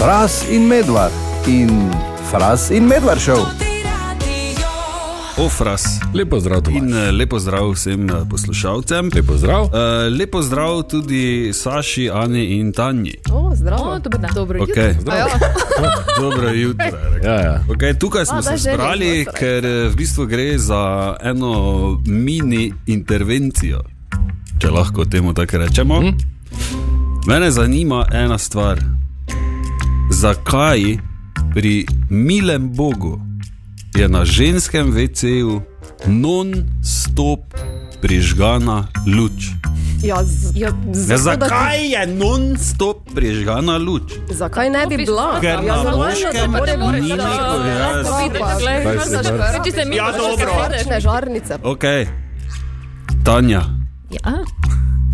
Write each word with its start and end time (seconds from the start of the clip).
Fras 0.00 0.44
in 0.50 0.66
medvard 0.66 1.12
in 1.46 1.90
Fras 2.30 2.70
in 2.70 2.86
medvard 2.86 3.20
šel. 3.20 3.44
Ofras. 5.36 5.84
Lepo 6.14 6.40
zdrav, 6.40 6.62
Tomaž. 6.62 6.82
In 6.82 6.94
eh, 6.94 7.12
lepo 7.12 7.38
zdrav 7.38 7.70
vsem 7.70 8.10
eh, 8.10 8.12
poslušalcem. 8.30 9.10
Lepo 9.14 9.36
zdrav. 9.36 9.62
Uh, 9.62 9.70
lepo 10.18 10.42
zdrav 10.42 10.82
tudi 10.82 11.50
Saši, 11.52 12.10
Ani 12.10 12.44
in 12.44 12.72
Tanji. 12.72 13.14
O, 13.32 13.52
zdravo. 13.54 13.90
O. 13.90 13.98
Dobro 14.34 14.58
jutro. 14.58 14.74
Okay. 14.74 14.94
A 15.10 15.16
ja. 15.16 15.26
Dobro 16.20 16.48
jutro. 16.48 16.86
Ja, 17.24 17.34
ja. 17.34 17.64
Okay, 17.68 17.98
tukaj 17.98 18.26
smo 18.26 18.38
A, 18.38 18.42
se 18.42 18.56
zbrali, 18.56 19.26
ker 19.38 19.66
eh, 19.66 19.88
v 19.88 19.96
bistvu 19.96 20.26
gre 20.26 20.58
za 20.58 21.16
eno 21.22 22.00
mini 22.06 22.72
intervencijo, 22.86 23.82
če 24.58 24.70
lahko 24.70 25.04
temu 25.04 25.34
tako 25.34 25.58
rečemo. 25.58 26.00
Hm? 26.00 26.16
Mene 27.26 27.50
zanima 27.50 28.06
ena 28.12 28.38
stvar. 28.38 28.99
Zakaj 30.20 31.00
pri 31.56 31.88
milem 32.10 32.68
Bogu 32.68 33.16
je 33.96 34.04
na 34.04 34.20
ženskem 34.20 34.92
VC-ju 34.92 35.64
non-stop 36.04 37.40
prižgana 38.04 38.84
luč? 39.08 39.56
Ja, 40.04 40.20
z, 40.20 40.52
Ja, 40.52 40.68
Ja, 40.68 40.72
zato, 40.92 41.40
da 41.40 41.48
zakaj 41.48 41.88
je 41.88 42.02
non-stop 42.06 43.16
prižgana 43.16 43.76
luč? 43.78 44.12
Ti, 44.28 44.34
zakaj 44.36 44.68
ne 44.68 44.84
bi 44.86 44.96
bila? 44.98 45.40
Ker 45.40 45.64
ja, 45.64 45.80
na 45.80 45.96
moškem 45.96 46.52
ni 46.52 46.68
da- 46.68 46.68
nikoli, 46.68 47.00
ja, 47.00 47.16
Ja, 49.88 50.12
dobro. 50.12 50.52
srečne. 50.52 50.76
Sončne 50.76 51.00
žarnice. 51.00 51.54
Ok, 51.64 51.84
Tanja. 53.24 53.64
Ja. 54.10 54.44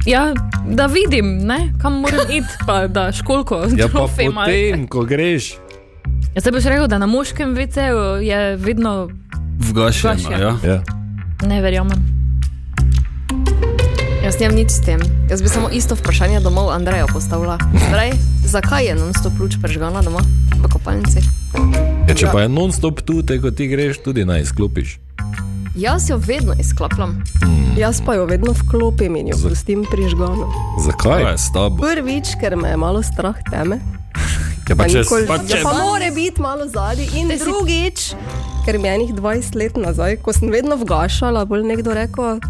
Ja, 0.06 0.34
da 0.68 0.86
vidim, 0.86 1.38
ne, 1.38 1.72
kam 1.82 1.92
moram 2.00 2.30
iti, 2.38 2.48
pa 2.66 2.86
da 2.86 3.12
školko 3.12 3.64
Ja, 3.76 3.88
pa 3.88 4.06
potem, 4.16 4.86
ko 4.88 5.04
greš. 5.04 5.54
Ja, 6.34 6.40
se 6.40 6.52
boš 6.52 6.64
rekel, 6.64 6.86
da 6.86 6.98
na 6.98 7.06
moškem 7.06 7.54
VC-ju 7.54 8.22
je 8.22 8.56
vedno 8.56 9.08
Vgašena, 9.58 10.12
Vgašena. 10.12 10.38
ja. 10.38 10.58
Ja. 10.64 10.82
ne 11.46 11.62
verjamem. 11.62 12.16
Jaz 14.24 14.40
nimam 14.40 14.56
nič 14.56 14.70
s 14.70 14.80
tem. 14.82 14.98
Jaz 15.30 15.42
bi 15.42 15.48
samo 15.48 15.68
isto 15.70 15.94
vprašanje 15.94 16.40
domov 16.40 16.70
Andreja 16.70 17.06
postavila. 17.06 17.58
Andrej, 17.86 18.10
zakaj 18.44 18.84
je 18.84 18.94
non-stop 18.94 19.38
luč 19.40 19.54
prežgana 19.62 20.02
doma 20.02 20.18
v 20.58 20.66
kopalnici? 20.72 21.22
Ja, 22.08 22.14
če 22.14 22.26
pa 22.32 22.42
je 22.42 22.48
non-stop 22.50 23.00
tu, 23.06 23.22
te 23.22 23.38
ko 23.38 23.50
ti 23.54 23.68
greš, 23.70 24.02
tudi 24.02 24.24
naj 24.26 24.42
izklopiš. 24.42 24.98
Jaz 25.76 26.10
jo 26.10 26.16
vedno 26.18 26.54
izklapljam. 26.58 27.10
Mm. 27.42 27.78
Jaz 27.78 28.00
pa 28.00 28.14
jo 28.14 28.24
vedno 28.24 28.52
vklopim 28.54 29.16
in 29.16 29.28
jo 29.28 29.36
pustim 29.38 29.84
prižgano. 29.90 30.48
Zakaj? 30.80 31.22
Kaj 31.22 31.32
je 31.32 31.38
s 31.38 31.52
tabo? 31.52 31.76
Prvič, 31.78 32.26
ker 32.40 32.56
me 32.56 32.68
je 32.68 32.76
malo 32.76 33.02
strah 33.02 33.36
teme. 33.50 33.78
Ja, 34.68 34.74
pa 34.74 34.84
če 34.84 34.98
nikoli- 34.98 35.26
pa 35.26 35.34
ja, 35.34 35.44
če- 35.48 35.62
pa 35.62 35.72
more 35.74 36.10
biti 36.10 36.40
malo 36.40 36.64
zadaj. 36.66 37.06
In 37.14 37.28
drugič, 37.30 38.14
ker 38.64 38.78
mi 38.78 38.88
je 38.88 38.94
enih 38.94 39.14
20 39.14 39.54
let 39.54 39.76
nazaj, 39.76 40.16
ko 40.16 40.32
sem 40.32 40.50
vedno 40.50 40.76
vgašala, 40.76 41.44
bolj 41.44 41.62
nekdo 41.64 41.94
rekel, 41.94 42.40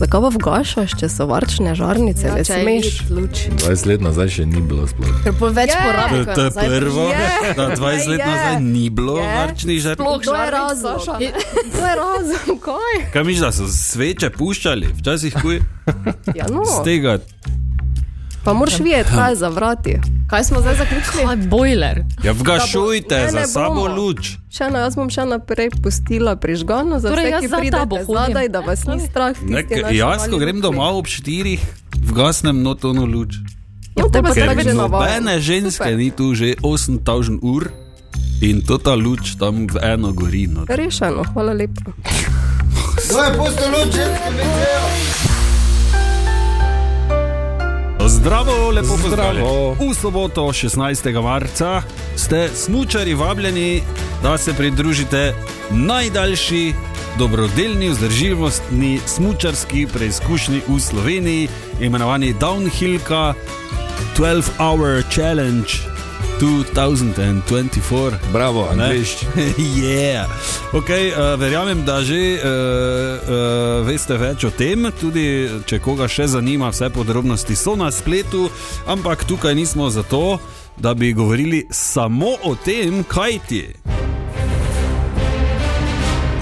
zakaj 0.00 0.20
pa 0.20 0.28
vgašaš, 0.30 0.90
če 0.96 1.08
so 1.08 1.26
varčne 1.26 1.74
žarnice, 1.74 2.26
Ja, 2.26 2.34
ne 2.34 2.44
smeš. 2.44 2.86
vid 3.00 3.10
luč. 3.10 3.34
20 3.58 3.86
let 3.86 4.00
nazaj 4.00 4.28
še 4.30 4.46
ni 4.46 4.60
bilo 4.60 4.86
sploh. 4.86 5.12
Ker 5.22 5.32
bo 5.32 5.50
več 5.50 5.68
Je. 5.68 5.76
porabi. 5.78 6.24
To, 6.24 6.32
to 6.32 6.42
je 6.42 6.50
prvo, 6.50 7.04
Je. 7.06 7.28
da 7.54 7.64
20 7.70 8.08
let 8.08 8.18
Je. 8.18 8.26
nazaj 8.26 8.56
ni 8.60 8.90
bilo 8.90 9.18
Je. 9.18 9.28
varčnih 9.28 9.78
žrtev. 9.78 10.00
Sploh 10.00 10.18
To 10.18 10.32
je 10.32 10.40
žarnic, 10.40 10.52
razlog. 10.52 11.00
To 11.70 11.82
je 11.82 11.94
razlog, 11.96 12.58
kaj? 12.60 12.96
Kaj 13.12 13.22
misliš, 13.22 13.40
da 13.40 13.52
so 13.52 13.66
sveče 13.68 14.30
puščali, 14.30 14.86
včasih 14.94 15.34
kuj? 15.36 15.60
Ja, 16.34 16.48
no. 16.48 16.64
Z 16.64 16.80
tega. 16.82 17.18
Pa 18.40 18.52
moraš 18.52 18.78
videti, 18.78 19.10
kaj 19.10 19.30
je 19.30 19.36
za 19.36 19.48
vrati. 19.48 19.94
Kaj 20.30 20.44
smo 20.44 20.60
zdaj 20.60 20.74
zaključili? 20.76 21.24
Kaj 21.24 21.36
bojler? 21.38 21.96
Ja, 22.22 22.32
vgašujte 22.32 23.16
Ne, 23.16 23.30
za 23.30 23.46
sabo 23.48 23.74
bomo. 23.76 23.94
luč. 23.96 24.38
Še 24.48 24.64
eno, 24.64 24.78
jaz 24.78 24.94
bom 24.94 25.08
še 25.08 25.24
naprej 25.24 25.70
pustila 25.76 26.36
prižgano, 26.36 26.98
za 26.98 27.08
Torej, 27.08 27.24
vse, 27.24 27.30
jaz 27.32 27.42
ki 27.42 27.70
tabo 27.70 27.96
pridete 27.96 28.06
hodim. 28.06 28.24
zadaj, 28.24 28.48
da 28.48 28.60
vas 28.60 28.80
ni 28.84 28.98
strah. 29.00 29.34
tisti 29.34 29.50
Nek, 29.50 29.66
jaz, 29.92 30.26
ko 30.26 30.38
grem 30.38 30.60
domov 30.60 30.96
ob 30.96 31.06
4, 31.06 31.58
vgasnem 32.04 32.62
notono 32.62 33.04
luč. 33.04 33.42
Ja, 33.92 34.06
to 34.06 34.22
pa 34.22 34.30
ste 34.30 34.40
že 34.40 34.70
navadni. 34.70 34.78
nobene 34.78 35.34
ženske 35.40 35.90
ni 35.92 36.10
tu 36.10 36.30
že 36.32 36.54
8000 36.56 37.42
ur 37.42 37.68
in 38.40 38.62
to 38.62 38.78
ta 38.78 38.94
luč 38.94 39.34
tam 39.34 39.66
v 39.66 39.76
eno 39.84 40.12
gori. 40.12 40.46
No. 40.46 40.62
Rešeno, 40.64 41.26
hvala 41.26 41.52
lepa. 41.52 41.90
Zdravo, 48.20 48.70
lepo 48.70 48.86
Zdravo. 48.86 49.02
pozdravljeni. 49.02 49.90
V 49.90 49.94
soboto 49.94 50.42
16. 50.42 51.22
marca 51.22 51.82
ste 52.16 52.48
smučari 52.54 53.14
vabljeni, 53.14 53.82
da 54.22 54.38
se 54.38 54.54
pridružite 54.54 55.34
najdaljši 55.70 56.74
dobrodelni 57.18 57.88
vzdržljivostni 57.88 59.00
smučarski 59.06 59.86
preizkušnji 59.92 60.60
v 60.68 60.80
Sloveniji, 60.80 61.48
imenovani 61.80 62.34
Downhillka 62.34 63.34
12 64.16 64.50
Hour 64.58 65.02
Challenge 65.12 65.89
2024. 66.40 68.16
Bravo? 68.32 68.68
Andrej. 68.70 69.04
yeah. 69.76 70.26
okay, 70.72 71.12
uh, 71.12 71.40
verjamem, 71.40 71.84
da 71.84 72.02
že 72.02 72.14
uh, 72.16 72.40
uh, 72.40 73.86
veste 73.86 74.16
več 74.16 74.44
o 74.44 74.50
tem, 74.50 74.88
tudi 75.00 75.48
če 75.66 75.78
koga 75.84 76.08
še 76.08 76.26
zanima, 76.32 76.70
vse 76.72 76.90
podrobnosti 76.90 77.56
so 77.56 77.76
na 77.76 77.90
spletu, 77.92 78.48
ampak 78.88 79.24
tukaj 79.28 79.54
nismo 79.54 79.90
zato, 79.90 80.40
da 80.80 80.94
bi 80.94 81.12
govorili 81.12 81.66
samo 81.70 82.34
o 82.42 82.54
tem, 82.56 83.04
kaj 83.04 83.38
ti 83.48 83.56
je. 83.56 83.74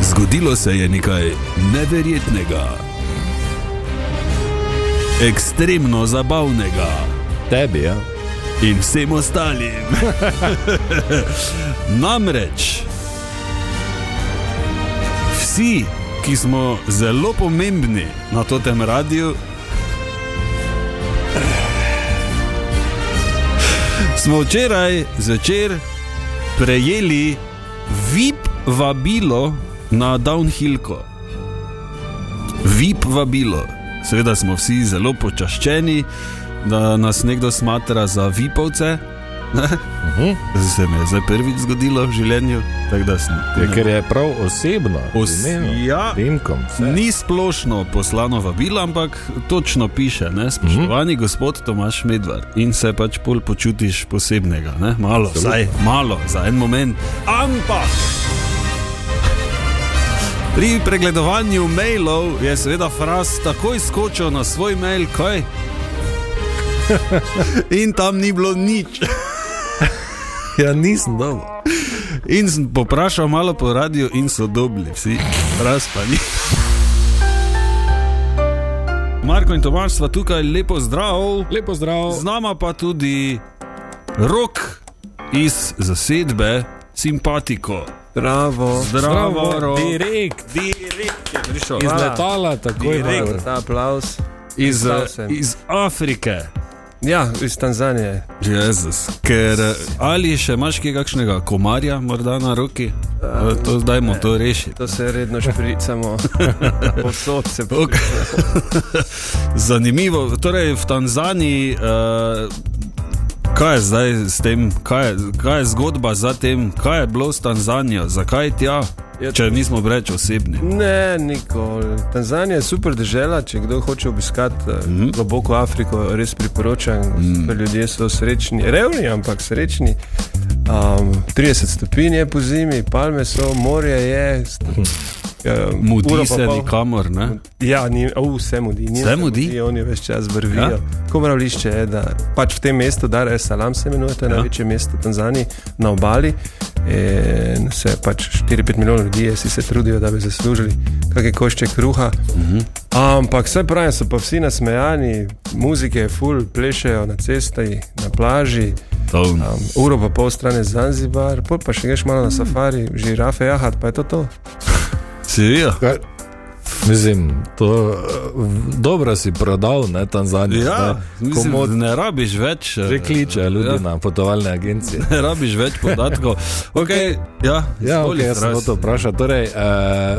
Zgodilo 0.08 0.56
se 0.56 0.78
je 0.78 0.88
nekaj 0.88 1.32
neverjetnega, 1.74 2.66
ekstremno 5.26 6.06
zabavnega 6.06 7.18
Tebi, 7.50 7.82
ja. 7.82 8.17
In 8.62 8.78
vsem 8.80 9.12
ostalim. 9.12 9.84
Namreč 12.02 12.82
vsi, 15.38 15.84
ki 16.24 16.36
smo 16.36 16.78
zelo 16.88 17.32
pomembni 17.32 18.06
na 18.32 18.44
tem 18.44 18.82
radiju, 18.82 19.34
smo 24.16 24.40
včeraj 24.40 25.04
zvečer 25.18 25.78
prejeli 26.58 27.36
VIP 28.12 28.48
vabilo 28.66 29.54
na 29.90 30.18
Downhillko. 30.18 31.02
VIP 32.64 33.04
vabilo. 33.04 33.66
Seveda 34.10 34.36
smo 34.36 34.54
vsi 34.54 34.84
zelo 34.84 35.14
počaščeni, 35.14 36.04
da 36.66 36.96
nas 36.96 37.24
nekdo 37.24 37.50
smatra 37.50 38.06
za 38.06 38.26
vipovce. 38.26 38.98
Mhm. 39.54 40.32
Se 40.76 40.86
mi 40.86 40.98
je 40.98 41.06
zdaj 41.06 41.20
prvič 41.26 41.58
zgodilo 41.58 42.06
v 42.06 42.12
življenju, 42.12 42.62
tako 42.90 43.04
da 43.04 43.18
sem. 43.18 43.36
Ja, 43.60 43.68
ker 43.74 43.86
je 43.86 44.02
prav 44.08 44.32
osebno. 44.44 45.00
Os, 45.14 45.30
z 45.30 45.54
imenom, 45.54 45.76
ja, 45.86 46.12
vse. 46.16 46.92
ni 46.92 47.12
splošno 47.12 47.84
poslano 47.92 48.40
vabilo, 48.40 48.80
ampak 48.80 49.16
točno 49.48 49.88
piše, 49.88 50.30
ne, 50.30 50.50
spoštovani 50.50 51.14
mm 51.14 51.16
-hmm. 51.16 51.20
gospod 51.20 51.62
Tomaš 51.64 52.04
Medvard. 52.04 52.46
In 52.56 52.72
se 52.72 52.92
pač 52.92 53.18
pol 53.24 53.40
počutiš 53.40 54.04
posebnega, 54.04 54.74
ne? 54.80 54.94
malo, 54.98 55.30
vsaj 55.34 55.68
malo, 55.84 56.20
za 56.28 56.44
en 56.46 56.54
moment. 56.54 56.96
Ampak 57.26 57.88
pri 60.54 60.80
pregledovanju 60.84 61.68
mailov 61.68 62.42
je 62.42 62.56
seveda 62.56 62.88
fraz 62.88 63.28
takoj 63.44 63.78
skočil 63.78 64.30
na 64.30 64.44
svoj 64.44 64.76
mail, 64.76 65.06
kaj? 65.16 65.42
In 67.70 67.92
tam 67.92 68.18
ni 68.18 68.32
bilo 68.32 68.54
nič. 68.54 69.00
Ja, 70.58 70.74
nisem 70.74 71.14
dol. 71.14 71.38
In 72.26 72.50
sem 72.50 72.66
poprašal 72.66 73.30
malo 73.30 73.54
po 73.54 73.70
radiju, 73.70 74.10
in 74.10 74.26
so 74.26 74.50
dobili 74.50 74.90
vsi, 74.90 75.14
raz 75.62 75.86
pa 75.94 76.02
ni. 76.02 76.18
Marko 79.22 79.54
in 79.54 79.62
Tomaš 79.62 79.92
sva 79.92 80.08
tukaj, 80.10 80.42
lepo 80.42 80.80
zdrav. 80.80 81.46
Lepo 81.50 81.74
zdrav. 81.78 82.10
Z 82.18 82.26
nama 82.26 82.58
pa 82.58 82.72
tudi 82.72 83.38
rok 84.18 84.82
iz 85.32 85.74
zasedbe 85.78 86.64
Simpatiko. 86.94 87.86
Zdravo. 88.10 88.82
Zdravo, 88.82 89.60
Rok. 89.60 89.78
Direkt. 89.78 90.44
Direkt 90.54 91.32
je 91.32 91.38
prišel. 91.48 91.78
Iz 91.82 91.92
letala, 91.92 92.56
takoj 92.56 92.96
Direkt. 92.96 93.30
malo. 93.30 93.38
Ta 93.44 93.58
aplaus. 93.62 94.18
Iz, 94.56 94.82
iz 95.30 95.56
Afrike. 95.68 96.57
Ja, 97.00 97.28
iz 97.42 97.56
Tanzanije. 97.56 98.22
Jezus. 98.42 99.06
Ker 99.22 99.60
eh, 99.60 99.74
ali 99.98 100.36
še 100.36 100.56
imaš 100.58 100.80
kaj 100.82 100.94
kakšnega 100.94 101.40
komarja, 101.46 102.00
morda 102.00 102.38
na 102.42 102.54
roki? 102.54 102.90
Uh, 103.22 103.54
to 103.64 103.78
zdajmo 103.80 104.14
to 104.22 104.38
rešiti. 104.38 104.74
To 104.76 104.88
se 104.88 105.12
redno 105.12 105.40
špricamo. 105.40 106.16
Posod 107.02 107.46
se 107.46 107.62
Ok. 107.62 107.94
Zanimivo. 109.68 110.36
Torej, 110.36 110.74
v 110.74 110.86
Tanzaniji, 110.86 111.76
uh, 111.76 112.52
Kaj 113.58 113.74
je 113.74 113.80
zdaj 113.80 114.12
s 114.28 114.38
tem, 114.38 114.70
kaj 114.82 115.06
je, 115.08 115.16
kaj 115.42 115.58
je 115.58 115.64
zgodba 115.64 116.14
za 116.14 116.34
tem, 116.34 116.70
kaj 116.70 117.00
je 117.00 117.06
bilo 117.06 117.32
s 117.32 117.40
Tanzanijo, 117.40 118.04
zakaj 118.08 118.50
tja, 118.56 118.82
Ja, 119.20 119.32
če 119.32 119.48
nismo 119.50 119.80
reči 119.82 120.12
osebni? 120.12 120.58
Ne, 120.62 121.18
nikoli. 121.18 121.86
Tanzanija 122.12 122.56
je 122.56 122.62
super 122.62 122.94
država, 122.94 123.42
če 123.42 123.60
kdo 123.60 123.80
hoče 123.80 124.08
obiskati 124.08 124.54
mm 124.56 124.72
Mhm. 124.86 125.00
-hmm. 125.00 125.12
globoko 125.12 125.54
Afriko, 125.54 126.06
res 126.10 126.34
priporočam. 126.34 127.02
Mm. 127.18 127.50
Ljudje 127.50 127.88
so 127.88 128.08
srečni, 128.08 128.62
revni, 128.64 129.08
ampak 129.08 129.42
srečni. 129.42 129.94
Um, 130.68 131.12
30 131.34 131.66
stopinj 131.66 132.14
je 132.14 132.26
po 132.26 132.40
zimi, 132.40 132.82
palme 132.82 133.24
so, 133.24 133.54
morje 133.54 134.00
je. 134.00 134.44
st- 134.44 135.27
ja, 135.48 135.66
uro 135.66 135.78
Mudi 135.82 136.08
pa 136.18 136.24
se 136.26 136.44
pol. 136.44 136.56
nikamor, 136.56 137.10
ne? 137.10 137.28
Ja, 137.60 137.88
ni, 137.88 138.06
uh, 138.06 138.36
vse 138.36 138.60
mudi. 138.60 138.86
ni 138.86 139.00
Vse 139.00 139.04
se 139.06 139.16
mudi? 139.16 139.60
Oni 139.60 139.82
več 139.82 140.00
čas 140.00 140.26
vrvijo. 140.26 140.60
Ja? 140.62 140.78
Komravlišče 141.10 141.68
je, 141.70 141.86
da 141.86 142.04
pač 142.36 142.54
v 142.54 142.60
tem 142.60 142.76
mestu, 142.76 143.08
Dar 143.08 143.28
es 143.28 143.42
Salaam 143.42 143.74
se 143.74 143.88
imenuje, 143.88 144.14
to 144.14 144.24
je 144.24 144.30
Ja. 144.30 144.34
največje 144.36 144.64
mesto 144.64 144.96
v 144.96 145.02
Tanzaniji 145.02 145.46
na 145.78 145.90
obali. 145.90 146.34
In 146.88 147.70
se 147.70 147.96
pač 148.02 148.28
4-5 148.42 148.76
milijonov 148.76 149.04
ljudi 149.04 149.36
si 149.36 149.50
se 149.50 149.62
trudijo, 149.62 150.00
da 150.00 150.10
bi 150.10 150.20
zaslužili 150.20 150.72
kakšne 151.14 151.32
košče 151.32 151.66
kruha. 151.68 152.10
Uh 152.28 152.38
Mhm. 152.38 152.58
Ampak 152.90 153.46
vse 153.46 153.64
pravi, 153.64 153.92
so 153.92 154.04
pa 154.04 154.16
vsi 154.16 154.40
nasmejani, 154.40 155.26
muzike 155.54 155.98
je 155.98 156.08
full, 156.08 156.44
plešejo 156.44 157.06
na 157.06 157.16
cesti, 157.16 157.60
na 157.96 158.10
plaži. 158.10 158.72
Um, 159.10 159.42
uro 159.76 159.98
pa 159.98 160.08
pol 160.10 160.30
stran 160.30 160.54
je 160.54 160.64
Zanzibar, 160.64 161.42
pol 161.42 161.58
pa 161.58 161.72
še 161.72 161.88
greš 161.88 162.04
malo 162.04 162.22
na 162.22 162.30
safari, 162.30 162.88
žirafe, 162.94 163.44
jahat, 163.44 163.76
pa 163.80 163.86
je 163.86 163.92
to 163.92 164.02
to. 164.04 164.20
Seveda. 165.28 165.74
Kaj? 165.80 165.98
Mislim, 166.88 167.30
to 167.58 167.90
eh, 167.90 167.96
dobro 168.78 169.16
si 169.16 169.32
prodal, 169.32 169.84
ne 169.92 170.06
Tanzanijo. 170.06 170.64
Ja, 170.64 170.92
ne, 171.20 171.28
mislim, 171.28 171.52
komod 171.52 171.70
ne 171.70 171.96
rabiš 171.96 172.34
več. 172.34 172.74
že 172.74 172.94
eh, 172.94 172.98
kliče 172.98 173.50
ljudi 173.50 173.68
ja. 173.68 173.78
na 173.78 173.98
potovalne 173.98 174.50
agencije. 174.50 175.02
Ne 175.10 175.20
rabiš 175.22 175.54
več 175.56 175.72
podatkov. 175.82 176.36
Okay, 176.74 177.16
ja, 177.42 177.64
Ja, 177.80 178.04
okay, 178.06 178.24
jaz 178.24 178.38
sem 178.38 178.54
to 178.64 178.74
vprašal. 178.74 179.12
Torej, 179.12 179.44
uh, 179.46 179.52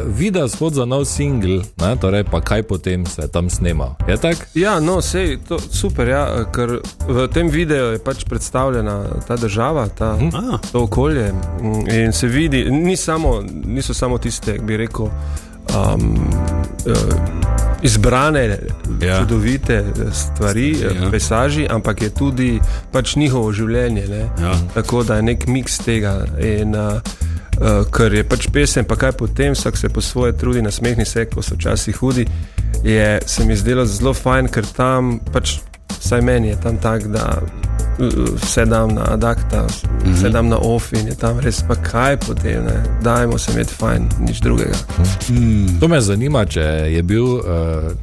video 0.08 0.48
spod 0.48 0.74
za 0.74 0.86
nov 0.86 1.06
singl, 1.06 1.62
ne, 1.78 1.96
torej 1.96 2.24
pa 2.24 2.42
kaj 2.42 2.64
potem 2.64 3.06
se 3.06 3.28
tam 3.28 3.50
snemal. 3.50 3.96
Je 4.08 4.18
tako? 4.18 4.42
Ja, 4.54 4.80
no, 4.80 5.02
sej, 5.02 5.38
to 5.48 5.60
super, 5.60 6.08
ja, 6.08 6.24
ker 6.52 6.80
v 7.08 7.28
tem 7.34 7.50
videu 7.50 7.94
je 7.94 8.00
pač 8.00 8.24
predstavljena 8.24 9.04
ta 9.28 9.36
država, 9.36 9.88
ta, 9.88 10.18
A. 10.34 10.58
to 10.72 10.84
okolje. 10.84 11.32
mm, 11.62 11.90
In 11.90 12.14
se 12.14 12.28
vidi, 12.28 12.66
ni 12.72 12.98
samo, 12.98 13.40
niso 13.66 13.94
samo 13.94 14.18
tiste, 14.18 14.58
bi 14.60 14.78
rekel, 14.78 15.08
um, 15.76 16.18
uh, 16.86 17.14
izbrane, 17.82 18.58
Ja. 19.02 19.20
čudovite 19.20 19.74
eh, 19.74 20.12
stvari, 20.14 20.80
Ja. 20.82 21.04
ja. 21.04 21.12
pesaži, 21.12 21.68
ampak 21.70 22.02
je 22.02 22.10
tudi 22.10 22.60
pač 22.92 23.16
njihovo 23.16 23.52
življenje. 23.52 24.08
Ne? 24.08 24.30
Ja. 24.42 24.54
Tako 24.74 25.04
da 25.04 25.16
je 25.16 25.22
nek 25.22 25.48
miks 25.48 25.78
tega. 25.78 26.26
In, 26.40 26.76
uh, 26.76 27.02
Uh, 27.60 27.84
ker 27.92 28.14
je 28.14 28.24
pač 28.24 28.46
pesem, 28.48 28.86
pa 28.88 28.96
kaj 28.96 29.12
potem, 29.20 29.52
vsak 29.52 29.76
se 29.78 29.90
po 29.90 30.00
svoje 30.02 30.32
trudi, 30.32 30.62
nasmehni 30.62 31.04
se, 31.06 31.26
ko 31.26 31.42
so 31.44 31.58
včasih 31.58 31.98
hudi. 32.00 32.24
Je 32.84 33.20
se 33.26 33.44
mi 33.46 33.56
zdelo 33.56 33.84
zelo 33.86 34.14
fajn, 34.14 34.48
ker 34.48 34.64
tam, 34.64 35.20
pač, 35.34 35.58
vsaj 36.00 36.22
meni 36.24 36.48
je 36.48 36.56
tam 36.64 36.78
tak, 36.80 37.12
da 37.12 37.42
uh, 38.00 38.08
vse 38.36 38.66
dam 38.66 38.90
na 38.90 39.04
adakta, 39.10 39.68
Mhm. 40.04 40.14
vse 40.14 40.30
dam 40.30 40.48
na 40.48 40.58
off 40.58 40.94
in 40.94 41.08
je 41.08 41.16
tam 41.16 41.40
res 41.40 41.64
pa 41.68 41.76
kaj 41.76 42.18
potem, 42.18 42.64
ne? 42.64 42.84
dajmo 43.04 43.38
se 43.38 43.52
imeti 43.52 43.74
fajn, 43.74 44.10
nič 44.20 44.40
drugega. 44.40 44.76
To 45.80 45.88
me 45.88 46.02
zanima, 46.02 46.46
če 46.46 46.62
je, 46.90 47.04
bil, 47.04 47.26
uh, 47.26 47.44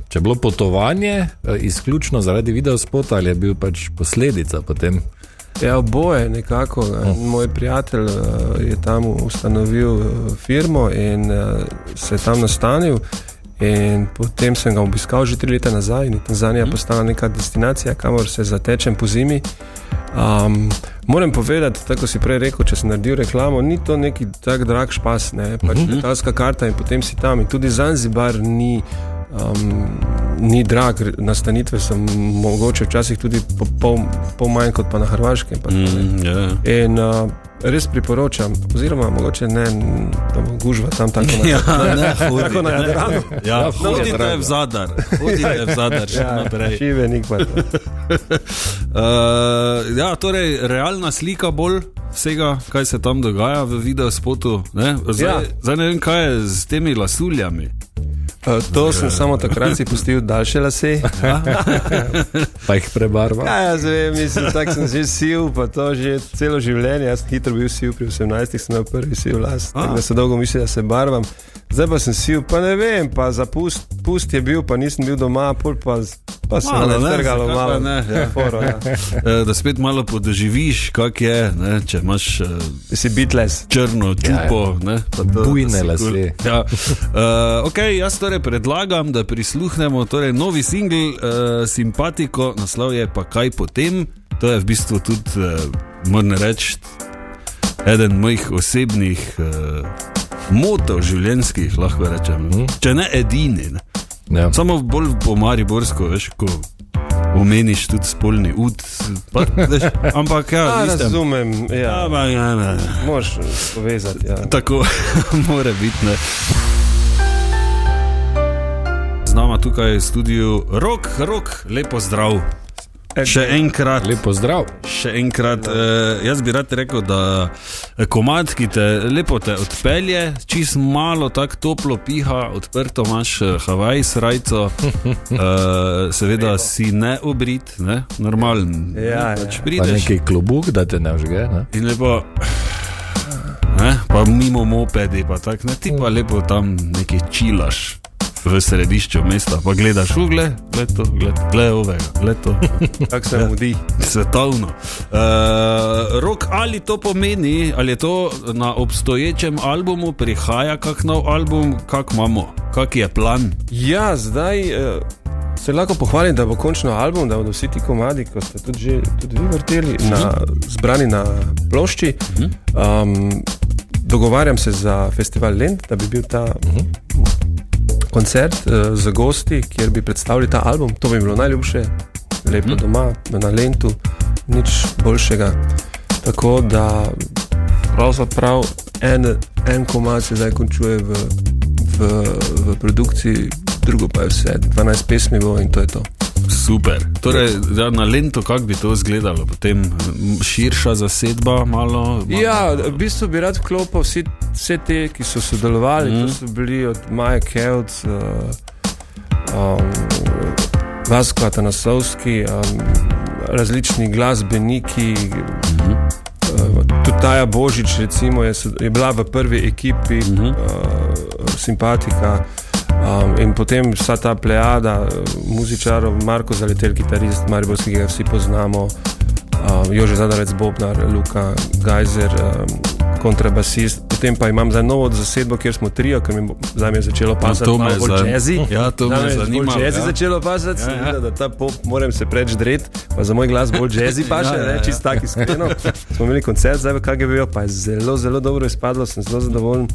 če 0.09 0.19
je 0.19 0.23
bilo 0.23 0.35
potovanje 0.35 1.15
uh, 1.43 1.55
izključno 1.59 2.21
zaradi 2.21 2.53
videospota 2.53 3.17
ali 3.17 3.31
je 3.31 3.35
bil 3.35 3.55
pač 3.55 3.89
posledica 3.91 4.61
potem. 4.63 5.01
Ja, 5.63 5.79
oboje 5.79 6.29
nekako. 6.29 6.83
Hm. 6.85 7.29
Moj 7.29 7.49
prijatelj 7.49 8.05
uh, 8.05 8.13
je 8.61 8.77
tam 8.85 9.07
ustanovil 9.07 10.01
firmo 10.37 10.91
in 10.91 11.31
uh, 11.31 11.61
se 11.95 12.15
je 12.15 12.19
tam 12.19 12.41
nastanil. 12.41 12.99
In 13.61 14.06
potem 14.12 14.55
sem 14.55 14.75
ga 14.75 14.82
obiskal 14.85 15.25
že 15.25 15.37
tri 15.41 15.56
leta 15.56 15.70
nazaj, 15.73 16.06
in 16.06 16.20
Tanzanija 16.20 16.64
je 16.64 16.70
postala 16.70 17.03
neka 17.03 17.29
destinacija, 17.29 17.94
kamor 17.94 18.29
se 18.29 18.44
zatečem 18.44 18.94
po 18.94 19.06
zimi. 19.06 19.41
Um, 20.17 20.69
moram 21.06 21.32
povedati, 21.32 21.81
tako 21.87 22.06
si 22.06 22.19
prej 22.19 22.38
rekel, 22.38 22.64
če 22.64 22.76
sem 22.76 22.88
naredil 22.88 23.17
reklamo, 23.17 23.61
ni 23.62 23.79
to 23.85 23.97
neki 23.97 24.26
tak 24.44 24.64
drag 24.64 24.93
špas, 24.93 25.32
ne 25.32 25.56
pač 25.61 25.82
letalska 25.88 26.32
karta 26.32 26.69
in 26.69 26.76
potem 26.76 27.03
si 27.03 27.17
tam. 27.17 27.41
In 27.41 27.49
tudi 27.49 27.70
Zanzibar 27.70 28.41
ni. 28.41 28.82
Um, 29.32 29.99
ni 30.40 30.64
drag, 30.64 30.96
nastanitve 31.19 31.81
so 31.81 31.96
mogoče 32.43 32.84
včasih 32.84 33.19
tudi 33.19 33.40
po 33.58 33.67
pol, 33.81 33.99
pol 34.38 34.49
manj 34.49 34.73
kot 34.73 34.87
pa 34.93 34.99
na 34.99 35.06
Hrvaškem. 35.06 35.58
Pa, 35.62 35.70
mm. 35.70 35.84
Mm, 35.84 36.26
ja. 36.26 36.49
In 36.84 36.99
uh, 36.99 37.31
res 37.62 37.87
priporočam, 37.87 38.52
oziroma 38.75 39.11
mogoče 39.11 39.49
ne, 39.49 39.64
da 40.34 40.40
bo 40.40 40.58
gužva 40.62 40.88
tam 40.96 41.11
tako 41.11 41.26
na 41.43 41.49
Ja, 41.52 41.58
ne, 41.96 42.14
hodi, 42.28 42.43
Tako 42.43 42.62
na. 42.62 42.70
Jadranu. 42.70 43.23
Ja, 43.44 43.58
Ja, 43.58 43.58
je 43.67 43.73
hodite 43.73 44.17
drago. 44.17 44.38
v 44.38 44.43
zadar, 44.43 44.88
hodite 45.20 45.64
v 45.67 45.75
zadar 45.75 46.08
še 46.08 46.25
naprej. 46.25 46.76
Šivenik 46.78 47.26
pa 47.28 47.38
to. 47.38 47.64
Uh, 48.94 49.96
ja, 50.00 50.14
torej, 50.17 50.58
realna 50.62 51.11
slika 51.12 51.50
bolj 51.50 51.81
vsega, 52.14 52.58
kaj 52.73 52.84
se 52.84 53.02
tam 53.02 53.20
dogaja 53.20 53.64
v 53.64 53.82
videospotu. 53.82 54.62
Ne? 54.73 54.96
Zdaj, 55.08 55.26
ja. 55.26 55.34
Ja. 55.40 55.58
zdaj 55.62 55.76
ne 55.76 55.90
vem, 55.90 55.99
kaj 56.00 56.25
je 56.25 56.40
z 56.46 56.67
temi 56.67 56.94
lasuljami. 56.94 57.70
To 58.73 58.93
sem 58.93 59.11
samo 59.11 59.37
takrat 59.37 59.77
si 59.77 59.85
pustil 59.85 60.21
daljše 60.21 60.61
lase. 60.61 61.03
Pa 62.67 62.75
jih 62.75 62.91
prebarva. 62.95 63.45
Ja, 63.47 63.57
jaz 63.61 63.85
vem, 63.85 64.15
mislim, 64.15 64.51
tako 64.53 64.73
sem 64.73 64.87
že 64.89 65.03
sil, 65.17 65.43
pa 65.55 65.67
to 65.67 65.95
že 65.95 66.19
celo 66.39 66.61
življenje. 66.61 67.11
Jaz 67.11 67.25
sem 67.25 67.35
hitro 67.35 67.55
bil 67.55 67.69
sil, 67.73 67.91
pri 67.97 68.07
18 68.07 68.59
sem 68.59 68.75
imel 68.75 68.87
prvi 68.87 69.19
sil 69.19 69.43
las, 69.43 69.73
tako 69.75 69.99
da 69.99 70.03
so 70.03 70.15
dolgo 70.15 70.39
mislili, 70.39 70.63
da 70.65 70.71
se 70.71 70.83
barvam. 70.83 71.27
Zdaj 71.71 71.87
pa 71.91 71.99
sem 71.99 72.15
sil, 72.15 72.41
pa 72.47 72.61
ne 72.63 72.77
vem, 72.79 73.11
pa 73.11 73.33
za 73.35 73.47
pust, 73.47 73.91
pust 74.05 74.33
je 74.33 74.41
bil, 74.41 74.63
pa 74.63 74.79
nisem 74.79 75.07
bil 75.07 75.19
doma, 75.19 75.51
pol 75.55 75.75
pa, 75.83 75.99
pa 76.49 76.61
se 76.61 76.69
Malo, 76.69 76.99
ne, 77.01 77.11
trgalo 77.13 77.49
malo. 77.49 77.81
ne, 77.81 78.05
ja. 78.11 78.29
Foro, 78.29 78.63
ja. 78.63 78.79
Eh, 78.85 79.45
Da 79.45 79.55
spet 79.55 79.79
malo 79.79 80.05
podoživiš, 80.05 80.91
kak 80.91 81.21
je, 81.21 81.53
ne? 81.53 81.81
če 81.81 81.99
imaš 81.99 82.41
uh, 82.41 82.47
Si 82.93 83.09
bitless. 83.09 83.67
črno 83.69 84.15
čupo. 84.15 84.79
Ja, 84.83 84.93
ja. 84.93 85.25
Bujne 85.45 85.83
lase. 85.83 86.33
Ja. 86.45 86.61
Uh, 86.61 87.19
okay, 87.65 87.97
jaz 87.97 88.19
torej 88.19 88.41
predlagam, 88.41 89.13
da 89.13 89.25
prisluhnemo 89.25 90.05
torej 90.05 90.33
novi 90.33 90.63
singl 90.63 90.95
uh, 90.95 91.15
Simpatiko, 91.67 92.55
naslov 92.57 92.95
je 92.95 93.07
pa 93.07 93.25
kaj 93.25 93.51
potem. 93.51 94.07
To 94.41 94.51
je 94.51 94.61
v 94.61 94.65
bistvu 94.65 94.99
tudi, 95.01 95.31
uh, 95.37 95.61
moram 96.07 96.33
reči, 96.33 96.77
eden 97.87 98.21
mojih 98.21 98.50
osebnih 98.53 99.21
uh, 99.38 99.87
motov 100.50 101.00
življenjskih, 101.03 101.79
lahko 101.79 102.09
rečem. 102.09 102.49
Mhm. 102.49 102.67
Če 102.81 102.95
ne 102.95 103.07
edini. 103.12 103.71
Ne? 103.73 103.81
Ja. 104.30 104.52
Samo 104.52 104.78
bolj 104.78 105.09
po 105.25 105.37
Mariborsko, 105.37 106.04
veš, 106.06 106.28
ko 106.37 106.47
omeniš 107.35 107.87
tudi 107.87 108.04
spolni 108.06 108.52
ud. 108.56 108.83
Pa, 109.33 109.40
veš, 109.56 109.83
ampak 110.21 110.52
ja, 110.52 110.64
A, 110.66 110.85
razumem, 110.85 111.66
Ja, 111.71 111.76
ja, 111.76 112.09
ma, 112.09 112.18
ja, 112.18 112.47
ja. 112.50 112.78
moraš 113.06 113.38
povezati. 113.75 114.26
Ja. 114.26 114.37
Tako 114.37 114.85
mora 115.49 115.71
biti. 115.80 116.06
Ne. 116.06 116.16
Z 119.26 119.35
nama 119.35 119.59
tukaj 119.59 119.97
v 119.97 120.00
studiu 120.00 120.62
rok, 120.71 121.09
rok, 121.18 121.64
lepo 121.71 122.00
zdrav. 122.00 122.40
Še 123.16 123.46
enkrat, 123.56 124.04
Lepo 124.04 124.28
zdrav. 124.37 124.66
še 124.85 125.14
enkrat. 125.16 125.64
Eh, 125.64 126.26
jaz 126.28 126.42
bi 126.44 126.52
rad 126.52 126.68
rekel, 126.68 127.00
da 127.00 127.49
komat, 128.12 128.52
ki 128.52 128.68
te 128.68 128.85
lepo 129.08 129.38
te 129.40 129.54
odpelje, 129.56 130.35
čist 130.44 130.76
malo 130.76 131.30
tako 131.32 131.56
toplo 131.56 131.96
piha, 131.96 132.52
odprto 132.52 133.06
imaš 133.08 133.40
eh, 133.40 133.56
Havaj 133.64 134.04
srajco, 134.04 134.68
eh, 134.68 136.12
seveda 136.12 136.58
si 136.61 136.92
ne 136.92 137.16
obrit, 137.23 137.78
ne? 137.80 138.02
normalen. 138.20 138.92
Ja, 139.00 139.32
pač 139.32 139.56
ja. 139.56 139.64
Pa 139.64 139.64
prideš 139.64 139.92
neki 139.96 140.20
klobuk, 140.28 140.68
da 140.76 140.85
te 140.85 141.00
ne 141.00 141.16
vžge. 141.16 141.49
Ne? 141.49 141.64
in 141.73 141.88
lepo. 141.88 142.20
Ne, 143.80 143.96
pa 144.08 144.25
mimo 144.28 144.64
mopedi, 144.64 145.25
pa 145.25 145.40
tako 145.40 145.73
ne, 145.73 145.80
ti 145.80 145.92
pa 145.96 146.12
lepo 146.12 146.44
tam 146.44 146.76
neki 146.76 147.25
čilaš 147.32 148.06
v 148.47 148.61
središču 148.61 149.25
mesta, 149.26 149.59
pa 149.65 149.75
gledaš 149.75 150.17
ugle, 150.17 150.50
gled 150.73 150.91
to, 150.97 151.05
gled, 151.19 151.73
ovega, 151.73 151.99
gled 152.21 152.37
to. 152.45 152.55
Tako 153.11 153.29
se 153.29 153.38
mudi. 153.49 153.75
Svetovno. 154.11 154.67
Uh, 154.67 156.21
rok, 156.23 156.47
ali 156.50 156.81
to 156.81 156.97
pomeni, 156.97 157.73
ali 157.76 157.93
je 157.93 157.97
to 157.97 158.31
na 158.53 158.75
obstoječem 158.75 159.59
albumu, 159.62 160.12
prihaja 160.12 160.76
kak 160.76 161.05
nov 161.05 161.29
album, 161.29 161.75
kak 161.87 162.12
imamo, 162.12 162.55
kak 162.75 162.97
je 162.97 163.09
plan? 163.09 163.53
Ja, 163.71 164.17
zdaj 164.17 164.62
uh, 164.62 165.03
se 165.59 165.73
lahko 165.73 165.95
pohvalim, 165.95 166.37
da 166.37 166.47
bo 166.47 166.55
končno 166.55 166.93
album, 166.93 167.29
da 167.29 167.37
bodo 167.37 167.50
vsi 167.50 167.69
ti 167.69 167.81
komadi, 167.87 168.25
ko 168.25 168.41
ste 168.41 168.59
tudi, 168.59 168.79
že, 168.79 169.00
tudi 169.21 169.37
vi 169.41 169.49
vrteli, 169.53 169.97
na, 170.11 170.33
zbrani 170.69 171.07
na 171.07 171.25
plošči. 171.71 172.15
Um, 172.75 173.43
dogovarjam 174.07 174.59
se 174.59 174.73
za 174.73 175.11
festival 175.11 175.57
Lend, 175.57 175.83
da 175.88 175.97
bi 175.97 176.07
bil 176.07 176.23
ta 176.23 176.47
koncert 178.16 178.66
uh, 178.66 178.96
z 178.96 179.12
gosti, 179.12 179.62
kjer 179.68 179.90
bi 179.90 180.02
predstavili 180.02 180.50
ta 180.50 180.62
album. 180.64 180.94
To 181.00 181.08
bi 181.08 181.18
bilo 181.20 181.37
najljubše, 181.37 181.82
lepo 182.52 182.75
doma, 182.75 183.12
na 183.30 183.49
Lendu. 183.49 183.92
nič 184.46 184.87
boljšega. 185.04 185.52
Tako 186.25 186.61
da 186.61 187.12
pravzaprav 187.96 188.64
en, 189.00 189.37
en 189.68 189.85
komad 189.85 190.25
se 190.25 190.37
zdaj 190.37 190.50
končuje 190.50 190.99
v, 190.99 191.14
v, 191.99 192.25
v 192.66 192.76
produkciji, 192.80 193.50
drugo 193.82 194.08
pa 194.08 194.23
je 194.23 194.28
vse, 194.28 194.58
12 194.76 195.06
pesmi 195.08 195.38
bo 195.38 195.58
in 195.61 195.73
to 195.73 195.80
je 195.80 195.87
to. 195.87 196.15
Super. 196.50 197.07
Torej, 197.21 197.50
ja, 197.76 197.91
na 197.91 198.05
lento, 198.05 198.43
kako 198.43 198.65
bi 198.65 198.75
to 198.75 198.93
izgledalo, 198.93 199.47
potem 199.47 199.85
širša 200.43 200.95
zasedba, 200.95 201.65
malo. 201.65 202.03
malo. 202.03 202.25
Ja, 202.29 202.75
v 202.75 202.93
bistvu 202.99 203.29
bi 203.29 203.41
rad 203.41 203.57
vklopil 203.57 204.00
vsi, 204.00 204.25
vse 204.55 204.79
te, 204.87 205.09
ki 205.09 205.25
so 205.25 205.41
sodelovali. 205.41 206.11
Mm. 206.11 206.26
To 206.26 206.33
so 206.33 206.47
bili 206.47 206.87
od 206.87 206.99
Maja 207.11 207.41
Kelt, 207.41 207.91
uh, 208.05 208.12
um, 209.55 209.93
Vasko 211.09 211.47
Atanasovski, 211.47 212.45
um, 212.45 212.81
različni 213.49 214.12
glasbeniki. 214.12 215.15
Mm 215.15 215.31
-hmm. 215.79 215.97
uh, 216.55 217.05
tudi 217.05 217.19
Taja 217.21 217.47
Božič, 217.47 217.99
recimo, 217.99 218.45
je, 218.45 218.53
je 218.81 218.91
bila 218.91 219.11
v 219.11 219.25
prvi 219.25 219.67
ekipi, 219.67 220.15
mm 220.15 220.37
-hmm. 220.37 220.50
uh, 220.50 221.55
simpatika. 221.57 222.45
Um, 223.07 223.39
in 223.39 223.55
potem 223.55 223.93
vsa 223.95 224.17
ta 224.19 224.35
plejada 224.35 225.07
uh, 225.07 225.09
muzičarov, 225.47 226.25
Marko 226.25 226.55
Zaletel, 226.55 226.91
kitarist, 226.95 227.47
Mariborski, 227.49 227.93
ki 227.93 228.01
ga 228.03 228.07
vsi 228.11 228.25
poznamo, 228.27 228.89
um, 228.89 229.93
Jože 229.95 230.17
Zadarec, 230.19 230.51
Bobnar, 230.59 230.99
Luka 231.15 231.55
Gajzer, 231.87 232.35
um, 232.43 232.67
kontrabasist. 233.23 234.03
Potem 234.09 234.37
pa 234.37 234.49
imam 234.49 234.73
za 234.73 234.83
novo 234.83 235.11
zasedbo, 235.11 235.57
kjer 235.57 235.75
smo 235.75 235.91
trio, 235.91 236.21
ker 236.21 236.35
mi 236.35 236.49
zdaj 236.75 236.93
je 236.95 237.03
začelo 237.03 237.35
pasati 237.35 237.65
to 237.65 237.79
me 237.79 237.85
malo 237.85 237.99
bolj 237.99 238.31
jazzy. 238.31 238.59
Ja, 238.71 238.91
to 238.91 239.09
me 239.09 239.31
zanima, 239.31 239.65
Bolj 239.65 239.85
jazzy 239.85 239.99
ja. 239.99 240.05
začelo 240.05 240.41
pasati, 240.41 240.83
Ja, 240.83 240.97
ja, 240.97 241.07
ja. 241.07 241.21
da 241.21 241.31
ta 241.31 241.49
pop 241.49 241.73
moram 241.85 242.13
se 242.13 242.27
preč 242.27 242.59
dret, 242.59 242.91
pa 243.17 243.25
za 243.25 243.35
moj 243.35 243.47
glas 243.47 243.73
bolj 243.73 243.89
paše, 244.29 244.51
Ja, 244.51 244.57
ja, 244.57 244.63
ja, 244.63 244.67
ja. 244.67 244.77
ja. 244.77 244.83
čist 244.83 245.03
tak 245.03 245.23
iskreno. 245.23 245.69
Smo 246.17 246.25
imeli 246.25 246.43
koncert 246.43 246.81
zdaj 246.81 246.93
v 246.93 247.01
KGB, 247.01 247.53
pa 247.55 247.63
je 247.63 247.69
zelo, 247.69 248.17
zelo 248.17 248.41
dobro 248.41 248.67
izpadlo, 248.67 249.07
sem 249.07 249.23
zelo 249.23 249.41
zadovoljen. 249.41 249.89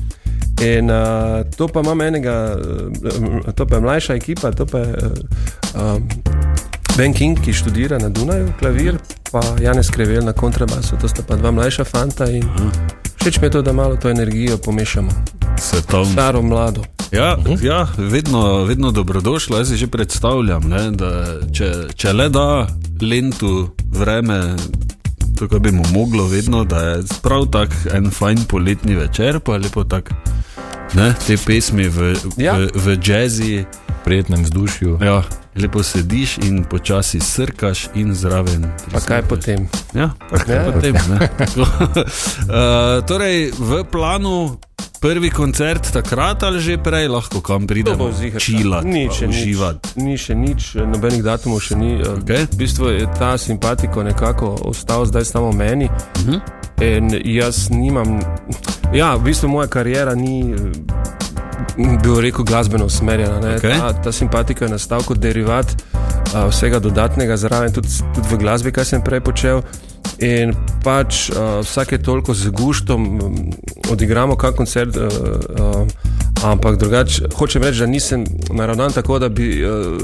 In 0.61 0.89
uh, 0.89 1.41
to 1.57 1.67
pa 1.67 1.81
imam 1.81 2.01
enega, 2.01 2.53
uh, 2.53 3.53
to 3.55 3.65
pa 3.65 3.75
je 3.75 3.81
mlajša 3.81 4.13
ekipa, 4.13 4.51
to 4.51 4.65
pa 4.65 4.77
je 4.77 4.93
uh, 4.93 5.81
um, 5.81 6.09
Ben 6.97 7.13
King, 7.13 7.39
ki 7.41 7.53
študira 7.53 7.97
na 7.97 8.09
Dunaju, 8.09 8.53
klavir, 8.59 8.97
pa 9.31 9.41
Janez 9.61 9.89
Krevel 9.89 10.25
na 10.25 10.33
kontrabasu, 10.33 10.99
to 11.01 11.09
sta 11.09 11.23
pa 11.27 11.35
dva 11.35 11.51
mlajša 11.51 11.83
fanta 11.83 12.29
in 12.29 12.45
všeč 13.21 13.41
mi 13.41 13.47
je 13.47 13.51
to, 13.51 13.61
da 13.61 13.73
malo 13.73 13.95
to 13.95 14.09
energijo 14.09 14.57
pomešamo. 14.57 15.09
Svetovno. 15.57 16.11
Staro, 16.13 16.41
mlado. 16.41 16.83
Ja, 17.11 17.37
ja 17.61 17.87
vedno, 17.97 18.63
vedno 18.63 18.91
dobrodošlo. 18.91 19.57
Jaz 19.57 19.69
si 19.69 19.77
že 19.77 19.87
predstavljam, 19.87 20.63
ne, 20.69 20.91
da 20.91 21.39
če, 21.53 21.71
če 21.95 22.13
le 22.13 22.29
da 22.29 22.67
lentu 23.01 23.69
vreme, 23.91 24.55
tako 25.39 25.59
bi 25.59 25.71
mu 25.71 25.83
moglo 25.93 26.27
vedno, 26.27 26.63
da 26.63 26.79
je 26.79 27.03
prav 27.23 27.49
tak 27.51 27.75
en 27.93 28.11
fajn 28.11 28.45
poletni 28.47 28.95
večer, 28.95 29.39
pa 29.39 29.57
lepo 29.57 29.83
tak. 29.83 30.13
Ne, 30.91 31.13
te 31.17 31.37
pesmi 31.37 31.87
v, 31.87 32.11
ja. 32.35 32.57
V, 32.57 32.67
v 32.75 32.99
jazzi, 32.99 33.63
prijetnem 34.03 34.43
vzdušju. 34.43 34.99
ja, 34.99 35.23
lepo 35.55 35.79
sediš 35.81 36.37
in 36.39 36.63
počasi 36.63 37.19
srkaš, 37.19 37.87
in 37.93 38.11
zraven. 38.11 38.67
Pa 38.91 38.99
kaj 38.99 39.21
potem? 39.23 39.69
Ja, 39.93 40.11
pa 40.27 40.37
kaj 40.37 40.55
Ja. 40.55 40.63
potem. 40.67 40.93
ne. 41.09 41.19
uh, 41.55 41.65
torej, 43.07 43.51
v 43.53 43.83
planu 43.85 44.59
prvi 44.99 45.29
koncert 45.29 45.87
takrat 45.89 46.43
ali 46.43 46.59
že 46.59 46.77
prej, 46.77 47.07
lahko 47.07 47.39
kam 47.39 47.63
pridemo, 47.63 47.97
bo 47.97 48.11
ziher. 48.11 48.37
čilati, 48.37 48.85
Ni 48.85 49.07
še 49.07 49.25
nič. 49.25 49.37
uživati. 49.37 49.89
Ni 49.97 50.13
še 50.15 50.33
nič, 50.35 50.61
nobenih 50.77 51.21
datumov 51.21 51.61
še 51.61 51.73
ni. 51.73 51.97
Okej. 51.97 52.45
V 52.47 52.55
bistvu 52.57 52.85
je 52.91 53.07
ta 53.09 53.33
simpatiko 53.33 54.03
nekako 54.03 54.59
ostal 54.65 55.05
zdaj 55.05 55.25
samo 55.25 55.51
meni. 55.51 55.85
Uh 55.85 56.19
Mhm. 56.19 56.31
-huh. 56.31 56.41
In 56.81 57.05
jaz 57.27 57.69
nimam, 57.69 58.17
ja, 58.93 59.15
v 59.15 59.23
bistvu 59.23 59.49
moja 59.49 59.67
karijera 59.67 60.15
ni. 60.15 60.55
Bi 61.77 62.21
rekel 62.21 62.45
glasbeno 62.45 62.85
usmerjena. 62.85 63.39
ne. 63.39 63.55
Okej. 63.55 63.77
Ta, 63.79 63.93
ta 63.93 64.11
simpatika 64.11 64.65
je 64.65 64.71
nastal 64.71 65.03
kot 65.03 65.17
derivat 65.17 65.83
a, 66.33 66.47
vsega 66.47 66.79
dodatnega, 66.79 67.37
zraven 67.37 67.73
tudi, 67.73 67.87
tudi 68.15 68.27
v 68.31 68.37
glasbi, 68.37 68.71
kar 68.71 68.85
sem 68.85 69.01
prej 69.01 69.21
počel. 69.21 69.61
In 70.21 70.53
pač 70.83 71.29
uh, 71.29 71.61
vsake 71.65 71.97
toliko 71.97 72.33
z 72.33 72.51
guštom 72.53 73.01
um, 73.21 73.35
odigramo 73.89 74.35
kak 74.37 74.55
koncert, 74.55 74.97
uh, 74.97 75.07
uh, 75.09 75.87
ampak 76.45 76.77
drugače 76.77 77.31
hočem 77.37 77.63
reči, 77.63 77.79
da 77.79 77.87
nisem 77.89 78.25
naravnan 78.53 78.93
tako, 78.93 79.19
da 79.19 79.29
bi 79.29 79.63
uh, 79.65 79.97